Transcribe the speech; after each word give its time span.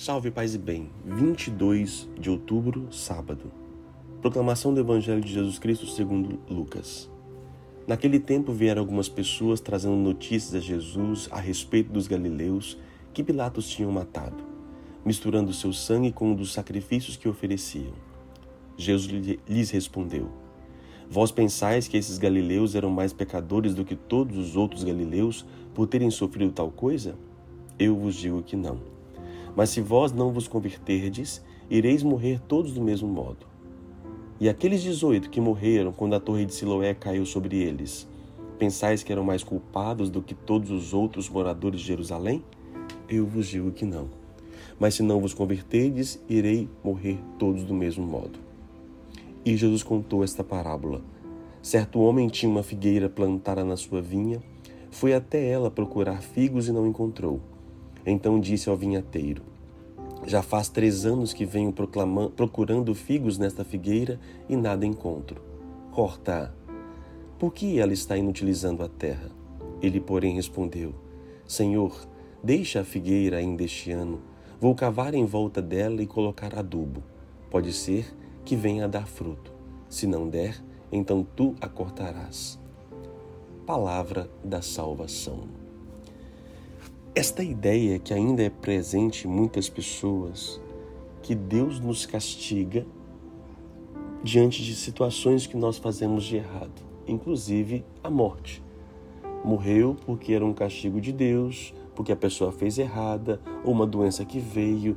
Salve 0.00 0.30
paz 0.30 0.54
e 0.54 0.58
bem. 0.58 0.88
22 1.04 2.08
de 2.18 2.30
outubro, 2.30 2.90
sábado. 2.90 3.52
Proclamação 4.22 4.72
do 4.72 4.80
Evangelho 4.80 5.20
de 5.20 5.30
Jesus 5.30 5.58
Cristo 5.58 5.84
segundo 5.84 6.40
Lucas. 6.48 7.10
Naquele 7.86 8.18
tempo 8.18 8.50
vieram 8.50 8.80
algumas 8.80 9.10
pessoas 9.10 9.60
trazendo 9.60 9.96
notícias 9.96 10.54
a 10.54 10.58
Jesus 10.58 11.28
a 11.30 11.38
respeito 11.38 11.92
dos 11.92 12.06
galileus 12.06 12.78
que 13.12 13.22
Pilatos 13.22 13.68
tinham 13.68 13.92
matado, 13.92 14.42
misturando 15.04 15.52
seu 15.52 15.70
sangue 15.70 16.10
com 16.10 16.30
um 16.30 16.34
dos 16.34 16.54
sacrifícios 16.54 17.18
que 17.18 17.28
ofereciam. 17.28 17.92
Jesus 18.78 19.06
lhes 19.46 19.68
respondeu: 19.68 20.30
Vós 21.10 21.30
pensais 21.30 21.86
que 21.86 21.98
esses 21.98 22.16
galileus 22.16 22.74
eram 22.74 22.88
mais 22.88 23.12
pecadores 23.12 23.74
do 23.74 23.84
que 23.84 23.96
todos 23.96 24.38
os 24.38 24.56
outros 24.56 24.82
galileus 24.82 25.44
por 25.74 25.86
terem 25.86 26.10
sofrido 26.10 26.52
tal 26.52 26.70
coisa? 26.70 27.18
Eu 27.78 27.94
vos 27.94 28.14
digo 28.14 28.42
que 28.42 28.56
não. 28.56 28.98
Mas 29.56 29.70
se 29.70 29.80
vós 29.80 30.12
não 30.12 30.32
vos 30.32 30.48
converterdes, 30.48 31.42
ireis 31.68 32.02
morrer 32.02 32.40
todos 32.46 32.72
do 32.72 32.80
mesmo 32.80 33.08
modo. 33.08 33.46
E 34.40 34.48
aqueles 34.48 34.82
dezoito 34.82 35.28
que 35.28 35.40
morreram 35.40 35.92
quando 35.92 36.14
a 36.14 36.20
torre 36.20 36.46
de 36.46 36.54
Siloé 36.54 36.94
caiu 36.94 37.26
sobre 37.26 37.58
eles, 37.58 38.08
pensais 38.58 39.02
que 39.02 39.10
eram 39.10 39.24
mais 39.24 39.42
culpados 39.42 40.10
do 40.10 40.20
que 40.20 40.34
todos 40.34 40.70
os 40.70 40.92
outros 40.92 41.28
moradores 41.28 41.80
de 41.80 41.86
Jerusalém? 41.86 42.44
Eu 43.08 43.26
vos 43.26 43.46
digo 43.46 43.70
que 43.72 43.84
não. 43.84 44.08
Mas 44.78 44.94
se 44.94 45.02
não 45.02 45.20
vos 45.20 45.34
converterdes, 45.34 46.22
irei 46.28 46.68
morrer 46.84 47.18
todos 47.38 47.64
do 47.64 47.74
mesmo 47.74 48.06
modo. 48.06 48.38
E 49.44 49.56
Jesus 49.56 49.82
contou 49.82 50.22
esta 50.22 50.44
parábola. 50.44 51.00
Certo 51.62 52.00
homem 52.00 52.28
tinha 52.28 52.50
uma 52.50 52.62
figueira 52.62 53.08
plantada 53.08 53.64
na 53.64 53.76
sua 53.76 54.00
vinha, 54.00 54.42
foi 54.90 55.14
até 55.14 55.48
ela 55.48 55.70
procurar 55.70 56.22
figos 56.22 56.68
e 56.68 56.72
não 56.72 56.86
encontrou. 56.86 57.40
Então 58.04 58.40
disse 58.40 58.68
ao 58.68 58.76
vinhateiro: 58.76 59.42
Já 60.26 60.42
faz 60.42 60.68
três 60.68 61.04
anos 61.04 61.32
que 61.32 61.44
venho 61.44 61.72
procurando 62.36 62.94
figos 62.94 63.38
nesta 63.38 63.64
figueira 63.64 64.18
e 64.48 64.56
nada 64.56 64.86
encontro. 64.86 65.42
Corta-a. 65.90 66.52
Por 67.38 67.52
que 67.52 67.78
ela 67.78 67.92
está 67.92 68.16
inutilizando 68.16 68.82
a 68.82 68.88
terra? 68.88 69.30
Ele, 69.82 70.00
porém, 70.00 70.34
respondeu: 70.34 70.94
Senhor, 71.46 72.06
deixa 72.42 72.80
a 72.80 72.84
figueira 72.84 73.38
ainda 73.38 73.62
este 73.62 73.90
ano. 73.90 74.20
Vou 74.60 74.74
cavar 74.74 75.14
em 75.14 75.24
volta 75.24 75.62
dela 75.62 76.02
e 76.02 76.06
colocar 76.06 76.58
adubo. 76.58 77.02
Pode 77.50 77.72
ser 77.72 78.06
que 78.44 78.54
venha 78.54 78.84
a 78.84 78.88
dar 78.88 79.06
fruto. 79.06 79.52
Se 79.88 80.06
não 80.06 80.28
der, 80.28 80.62
então 80.92 81.26
tu 81.34 81.54
a 81.60 81.68
cortarás. 81.68 82.60
Palavra 83.66 84.30
da 84.44 84.60
salvação. 84.60 85.48
Esta 87.12 87.42
ideia 87.42 87.98
que 87.98 88.14
ainda 88.14 88.40
é 88.40 88.48
presente 88.48 89.26
em 89.26 89.30
muitas 89.30 89.68
pessoas, 89.68 90.60
que 91.20 91.34
Deus 91.34 91.80
nos 91.80 92.06
castiga 92.06 92.86
diante 94.22 94.62
de 94.62 94.76
situações 94.76 95.44
que 95.44 95.56
nós 95.56 95.76
fazemos 95.76 96.22
de 96.22 96.36
errado, 96.36 96.80
inclusive 97.08 97.84
a 98.00 98.08
morte. 98.08 98.62
Morreu 99.44 99.96
porque 100.06 100.32
era 100.32 100.46
um 100.46 100.54
castigo 100.54 101.00
de 101.00 101.10
Deus, 101.10 101.74
porque 101.96 102.12
a 102.12 102.16
pessoa 102.16 102.52
fez 102.52 102.78
errada, 102.78 103.40
ou 103.64 103.72
uma 103.72 103.88
doença 103.88 104.24
que 104.24 104.38
veio. 104.38 104.96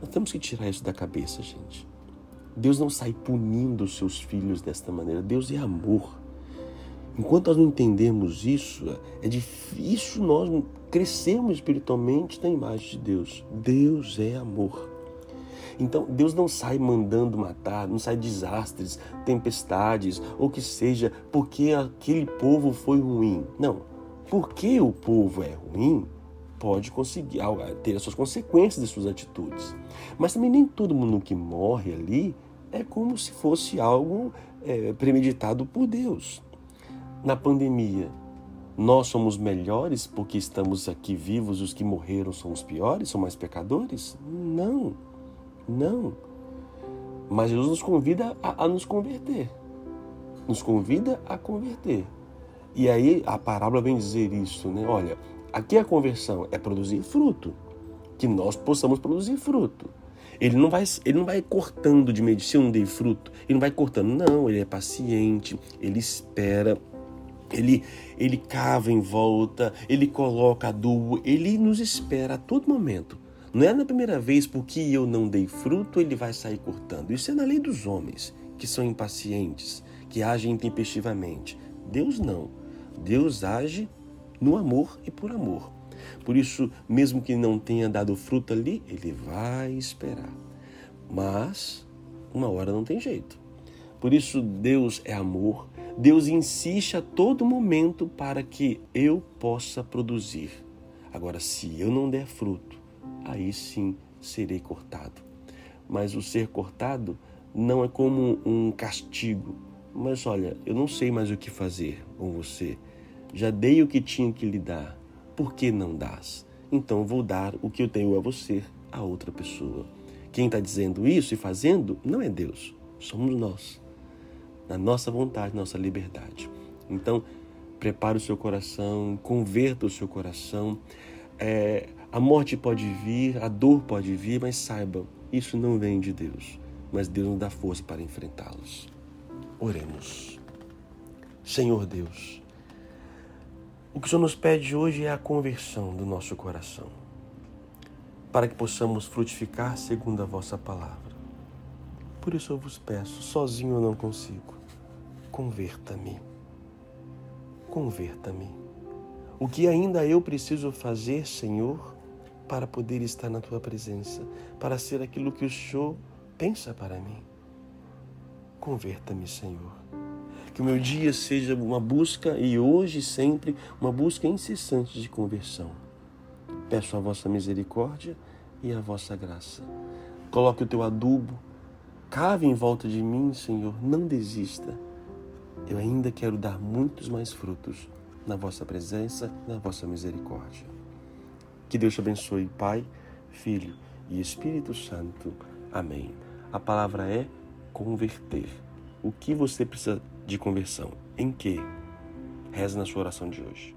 Nós 0.00 0.10
temos 0.10 0.32
que 0.32 0.40
tirar 0.40 0.68
isso 0.68 0.82
da 0.82 0.92
cabeça, 0.92 1.42
gente. 1.42 1.86
Deus 2.56 2.80
não 2.80 2.90
sai 2.90 3.12
punindo 3.12 3.84
os 3.84 3.96
seus 3.96 4.20
filhos 4.20 4.60
desta 4.60 4.90
maneira. 4.90 5.22
Deus 5.22 5.48
é 5.52 5.58
amor. 5.58 6.21
Enquanto 7.18 7.48
nós 7.48 7.56
não 7.58 7.64
entendemos 7.64 8.46
isso, 8.46 8.98
é 9.20 9.28
difícil 9.28 10.22
nós 10.24 10.48
crescermos 10.90 11.54
espiritualmente 11.54 12.40
na 12.42 12.48
imagem 12.48 12.90
de 12.90 12.98
Deus. 12.98 13.44
Deus 13.52 14.18
é 14.18 14.36
amor. 14.36 14.88
Então, 15.78 16.06
Deus 16.08 16.32
não 16.32 16.48
sai 16.48 16.78
mandando 16.78 17.36
matar, 17.36 17.86
não 17.86 17.98
sai 17.98 18.16
desastres, 18.16 18.98
tempestades, 19.26 20.22
ou 20.38 20.48
que 20.48 20.62
seja, 20.62 21.12
porque 21.30 21.72
aquele 21.72 22.26
povo 22.26 22.72
foi 22.72 23.00
ruim. 23.00 23.44
Não. 23.58 23.82
Porque 24.30 24.80
o 24.80 24.92
povo 24.92 25.42
é 25.42 25.54
ruim, 25.54 26.06
pode 26.58 26.90
conseguir 26.90 27.40
ter 27.82 27.94
as 27.94 28.02
suas 28.02 28.14
consequências 28.14 28.82
de 28.82 28.90
suas 28.90 29.06
atitudes. 29.06 29.76
Mas 30.16 30.32
também 30.32 30.50
nem 30.50 30.64
todo 30.66 30.94
mundo 30.94 31.20
que 31.20 31.34
morre 31.34 31.92
ali 31.92 32.34
é 32.70 32.82
como 32.82 33.18
se 33.18 33.32
fosse 33.32 33.78
algo 33.78 34.32
é, 34.64 34.94
premeditado 34.94 35.66
por 35.66 35.86
Deus 35.86 36.40
na 37.24 37.36
pandemia, 37.36 38.10
nós 38.76 39.06
somos 39.06 39.36
melhores 39.36 40.06
porque 40.06 40.38
estamos 40.38 40.88
aqui 40.88 41.14
vivos 41.14 41.60
os 41.60 41.72
que 41.72 41.84
morreram 41.84 42.32
são 42.32 42.50
os 42.50 42.62
piores, 42.62 43.10
são 43.10 43.20
mais 43.20 43.36
pecadores? 43.36 44.16
Não, 44.26 44.94
não. 45.68 46.14
Mas 47.30 47.50
Jesus 47.50 47.68
nos 47.68 47.82
convida 47.82 48.36
a, 48.42 48.64
a 48.64 48.68
nos 48.68 48.84
converter. 48.84 49.50
Nos 50.48 50.62
convida 50.62 51.20
a 51.28 51.38
converter. 51.38 52.04
E 52.74 52.88
aí 52.88 53.22
a 53.26 53.38
parábola 53.38 53.82
vem 53.82 53.96
dizer 53.96 54.32
isso, 54.32 54.68
né? 54.68 54.86
Olha, 54.86 55.16
aqui 55.52 55.76
a 55.76 55.84
conversão 55.84 56.48
é 56.50 56.58
produzir 56.58 57.02
fruto, 57.02 57.54
que 58.18 58.26
nós 58.26 58.56
possamos 58.56 58.98
produzir 58.98 59.36
fruto. 59.36 59.88
Ele 60.40 60.56
não 60.56 60.68
vai, 60.68 60.82
ele 61.04 61.18
não 61.18 61.24
vai 61.24 61.40
cortando 61.40 62.12
de 62.12 62.22
medicina, 62.22 62.64
não 62.64 62.70
dei 62.70 62.86
fruto, 62.86 63.30
ele 63.44 63.54
não 63.54 63.60
vai 63.60 63.70
cortando, 63.70 64.08
não, 64.08 64.48
ele 64.48 64.60
é 64.60 64.64
paciente, 64.64 65.58
ele 65.80 65.98
espera, 65.98 66.76
ele, 67.52 67.82
ele 68.18 68.36
cava 68.36 68.90
em 68.90 69.00
volta, 69.00 69.72
ele 69.88 70.06
coloca 70.06 70.68
adubo, 70.68 71.20
ele 71.24 71.58
nos 71.58 71.80
espera 71.80 72.34
a 72.34 72.38
todo 72.38 72.68
momento. 72.68 73.18
Não 73.52 73.66
é 73.66 73.74
na 73.74 73.84
primeira 73.84 74.18
vez 74.18 74.46
porque 74.46 74.80
eu 74.80 75.06
não 75.06 75.28
dei 75.28 75.46
fruto, 75.46 76.00
ele 76.00 76.14
vai 76.14 76.32
sair 76.32 76.58
cortando. 76.58 77.10
Isso 77.10 77.30
é 77.30 77.34
na 77.34 77.44
lei 77.44 77.58
dos 77.58 77.86
homens, 77.86 78.34
que 78.56 78.66
são 78.66 78.82
impacientes, 78.82 79.84
que 80.08 80.22
agem 80.22 80.52
intempestivamente. 80.52 81.58
Deus 81.90 82.18
não. 82.18 82.48
Deus 83.04 83.44
age 83.44 83.88
no 84.40 84.56
amor 84.56 84.98
e 85.06 85.10
por 85.10 85.30
amor. 85.30 85.70
Por 86.24 86.36
isso, 86.36 86.70
mesmo 86.88 87.20
que 87.20 87.36
não 87.36 87.58
tenha 87.58 87.88
dado 87.88 88.16
fruto 88.16 88.52
ali, 88.52 88.82
ele 88.88 89.12
vai 89.12 89.72
esperar. 89.72 90.32
Mas, 91.10 91.86
uma 92.32 92.48
hora 92.48 92.72
não 92.72 92.84
tem 92.84 92.98
jeito. 92.98 93.38
Por 94.00 94.12
isso, 94.12 94.40
Deus 94.40 95.00
é 95.04 95.12
amor, 95.12 95.68
Deus 95.96 96.26
insiste 96.26 96.96
a 96.96 97.02
todo 97.02 97.44
momento 97.44 98.08
para 98.08 98.42
que 98.42 98.80
eu 98.94 99.22
possa 99.38 99.84
produzir. 99.84 100.50
Agora, 101.12 101.38
se 101.38 101.78
eu 101.78 101.90
não 101.90 102.08
der 102.08 102.26
fruto, 102.26 102.80
aí 103.24 103.52
sim 103.52 103.94
serei 104.18 104.58
cortado. 104.58 105.22
Mas 105.86 106.14
o 106.14 106.22
ser 106.22 106.48
cortado 106.48 107.18
não 107.54 107.84
é 107.84 107.88
como 107.88 108.40
um 108.46 108.72
castigo. 108.72 109.54
Mas 109.94 110.26
olha, 110.26 110.56
eu 110.64 110.74
não 110.74 110.88
sei 110.88 111.10
mais 111.10 111.30
o 111.30 111.36
que 111.36 111.50
fazer 111.50 112.02
com 112.16 112.32
você. 112.32 112.78
Já 113.34 113.50
dei 113.50 113.82
o 113.82 113.86
que 113.86 114.00
tinha 114.00 114.32
que 114.32 114.46
lhe 114.46 114.58
dar. 114.58 114.98
Por 115.36 115.52
que 115.52 115.70
não 115.70 115.94
dás? 115.94 116.46
Então 116.70 117.04
vou 117.04 117.22
dar 117.22 117.54
o 117.60 117.68
que 117.68 117.82
eu 117.82 117.88
tenho 117.88 118.16
a 118.16 118.20
você, 118.20 118.64
a 118.90 119.02
outra 119.02 119.30
pessoa. 119.30 119.84
Quem 120.32 120.46
está 120.46 120.58
dizendo 120.58 121.06
isso 121.06 121.34
e 121.34 121.36
fazendo 121.36 121.98
não 122.02 122.22
é 122.22 122.30
Deus, 122.30 122.74
somos 122.98 123.36
nós 123.38 123.81
na 124.68 124.78
nossa 124.78 125.10
vontade, 125.10 125.56
nossa 125.56 125.76
liberdade. 125.76 126.50
Então, 126.88 127.22
prepare 127.78 128.16
o 128.16 128.20
seu 128.20 128.36
coração, 128.36 129.18
converta 129.22 129.86
o 129.86 129.90
seu 129.90 130.06
coração. 130.06 130.78
É, 131.38 131.88
a 132.10 132.20
morte 132.20 132.56
pode 132.56 132.86
vir, 133.04 133.42
a 133.42 133.48
dor 133.48 133.82
pode 133.82 134.14
vir, 134.14 134.40
mas 134.40 134.56
saiba, 134.56 135.04
isso 135.32 135.56
não 135.56 135.78
vem 135.78 135.98
de 135.98 136.12
Deus, 136.12 136.60
mas 136.92 137.08
Deus 137.08 137.28
nos 137.28 137.38
dá 137.38 137.50
força 137.50 137.82
para 137.82 138.02
enfrentá-los. 138.02 138.88
Oremos. 139.58 140.38
Senhor 141.44 141.86
Deus, 141.86 142.40
o 143.94 144.00
que 144.00 144.06
o 144.06 144.10
Senhor 144.10 144.22
nos 144.22 144.34
pede 144.34 144.76
hoje 144.76 145.04
é 145.04 145.10
a 145.10 145.18
conversão 145.18 145.94
do 145.94 146.06
nosso 146.06 146.36
coração, 146.36 146.86
para 148.30 148.46
que 148.46 148.54
possamos 148.54 149.06
frutificar 149.06 149.76
segundo 149.76 150.22
a 150.22 150.26
vossa 150.26 150.56
palavra. 150.56 151.11
Por 152.22 152.34
isso 152.34 152.52
eu 152.52 152.56
vos 152.56 152.78
peço, 152.78 153.20
sozinho 153.20 153.74
eu 153.74 153.80
não 153.80 153.96
consigo. 153.96 154.54
Converta-me. 155.32 156.20
Converta-me. 157.68 158.48
O 159.40 159.48
que 159.48 159.66
ainda 159.66 160.06
eu 160.06 160.22
preciso 160.22 160.70
fazer, 160.70 161.26
Senhor, 161.26 161.96
para 162.46 162.64
poder 162.64 163.02
estar 163.02 163.28
na 163.28 163.40
tua 163.40 163.58
presença, 163.58 164.22
para 164.60 164.78
ser 164.78 165.02
aquilo 165.02 165.32
que 165.32 165.44
o 165.44 165.50
Senhor 165.50 165.96
pensa 166.38 166.72
para 166.72 167.00
mim? 167.00 167.24
Converta-me, 168.60 169.26
Senhor. 169.26 169.72
Que 170.54 170.62
o 170.62 170.64
meu 170.64 170.78
dia 170.78 171.12
seja 171.12 171.56
uma 171.56 171.80
busca 171.80 172.38
e 172.38 172.56
hoje 172.56 173.02
sempre 173.02 173.56
uma 173.80 173.90
busca 173.90 174.28
incessante 174.28 175.02
de 175.02 175.08
conversão. 175.08 175.72
Peço 176.70 176.96
a 176.96 177.00
vossa 177.00 177.28
misericórdia 177.28 178.16
e 178.62 178.72
a 178.72 178.78
vossa 178.78 179.16
graça. 179.16 179.64
Coloque 180.30 180.62
o 180.62 180.66
teu 180.68 180.84
adubo 180.84 181.36
Cave 182.12 182.44
em 182.44 182.52
volta 182.52 182.86
de 182.86 183.02
mim, 183.02 183.32
Senhor, 183.32 183.74
não 183.82 184.06
desista. 184.06 184.78
Eu 185.66 185.78
ainda 185.78 186.12
quero 186.12 186.36
dar 186.36 186.58
muitos 186.58 187.08
mais 187.08 187.32
frutos 187.32 187.88
na 188.26 188.36
vossa 188.36 188.66
presença, 188.66 189.32
na 189.48 189.56
vossa 189.56 189.86
misericórdia. 189.86 190.66
Que 191.70 191.78
Deus 191.78 191.94
te 191.94 192.02
abençoe, 192.02 192.50
Pai, 192.58 192.84
Filho 193.30 193.74
e 194.10 194.20
Espírito 194.20 194.74
Santo. 194.74 195.32
Amém. 195.72 196.14
A 196.52 196.60
palavra 196.60 197.08
é 197.08 197.26
converter. 197.72 198.50
O 199.02 199.10
que 199.10 199.34
você 199.34 199.64
precisa 199.64 200.02
de 200.26 200.36
conversão? 200.36 200.90
Em 201.16 201.32
que? 201.32 201.58
Reza 202.50 202.78
na 202.78 202.84
sua 202.84 203.00
oração 203.00 203.30
de 203.30 203.40
hoje. 203.40 203.74